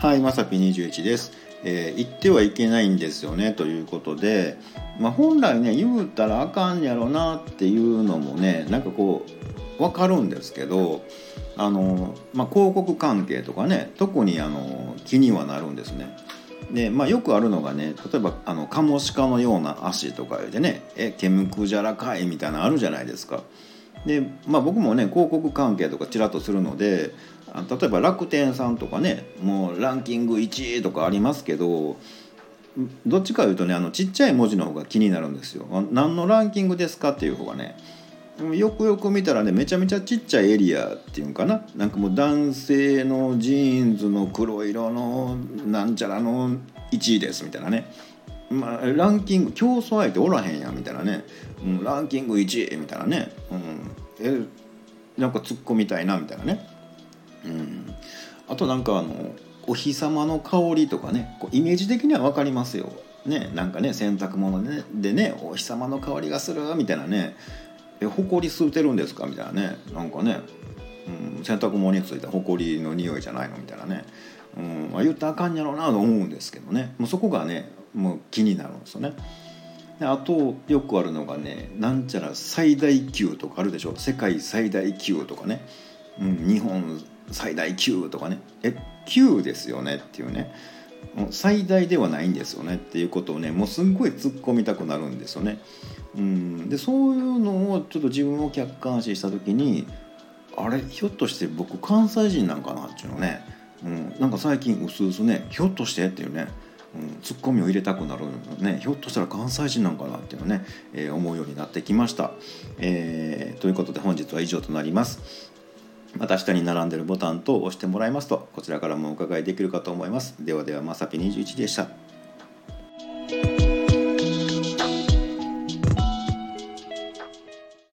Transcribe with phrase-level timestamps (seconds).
[0.00, 1.32] はいまさぴ21です、
[1.64, 4.56] えー言ってはいけないんですよねということで、
[5.00, 9.26] まあ、本来ね言うたらあかんやろなっていうのもねなんかこ
[9.76, 11.04] う分かるんですけど
[11.56, 16.16] あの、まあ、広告関係とかね特にあの気にはなるんですね。
[16.70, 23.42] でまあ、よくあるのがね例えばあのカモシカのような足とか言うてね「えケムクジャラかい」みたいなのあるじゃないですか。
[24.06, 27.14] で、まあ、僕もね広告関係とかちらっとするので
[27.54, 31.96] 例えば楽天さんとかねもうランキング1位とかありますけど
[33.06, 35.66] どっちかいうとねあのちっちゃい文字の方が気になるんですよ。
[35.90, 37.76] 何のランキングですかっていう方がね。
[38.54, 41.62] よくよく見たらねめちゃめちゃちっちゃいエリアっていうんかな。
[41.74, 46.50] なんかもう男性のジーンズの黒色のなんちゃらの
[46.92, 47.90] 1位ですみたいなね、
[48.50, 51.24] まあ、ランキング競争相手おらへんやんみたいなね、
[51.62, 53.90] うん、ランキング1位みたいなね、うん、
[54.20, 54.40] え
[55.18, 56.66] なんか突っ込みたいなみたいなね、
[57.44, 57.94] うん、
[58.48, 59.34] あとなんかあの
[59.66, 62.92] お日様の香りとかねこうイメージ的には分かりますよ。
[63.26, 67.36] ね、なんかね洗濯物でねでねお日様の香りがするみたいなね。
[68.00, 69.76] え埃吸うてるんですかみたいなね。
[69.92, 70.40] なんかね、
[71.36, 74.04] うん、洗濯物についた埃の匂いじゃないのみたいなね、
[74.56, 76.94] うんまあ、言ったらあかんやろうなと思うんですけどね。
[76.98, 79.12] もうそこがねもう気になるんですよね。
[79.98, 83.94] であとよくあるのがねなんちゃら最大級とかあるでしょ。
[83.96, 85.66] 世界最大級とかね、
[86.20, 88.40] うん、日本最大級とかね。
[88.62, 88.76] え
[89.06, 90.54] 級ですよねっていうね。
[91.14, 95.60] もう最大ではないんですよねっていうことをねもうすんごい突っ込みたくなるんですよね。
[96.16, 99.86] うん、でそういうのをちょっと自分を客観視した時に
[100.56, 100.80] あれ？
[100.80, 103.44] ひょっとして僕関西人なんかなっていうのね、
[103.84, 106.48] うん、なんか最近うすうすねひょっとしてっていうね、
[106.94, 108.80] うん、ツッコミを入れたくなるのね。
[108.82, 112.32] ひょっとしたら関西人なんかなっていうのね、えー思うようになってきました、
[112.78, 115.52] えーということで本日は以上となります。
[116.16, 120.34] また下に並んでるボタンと押してもらいますとこちらからもお伺いできるかと思います。
[120.40, 121.88] ではではまさぴ21でした。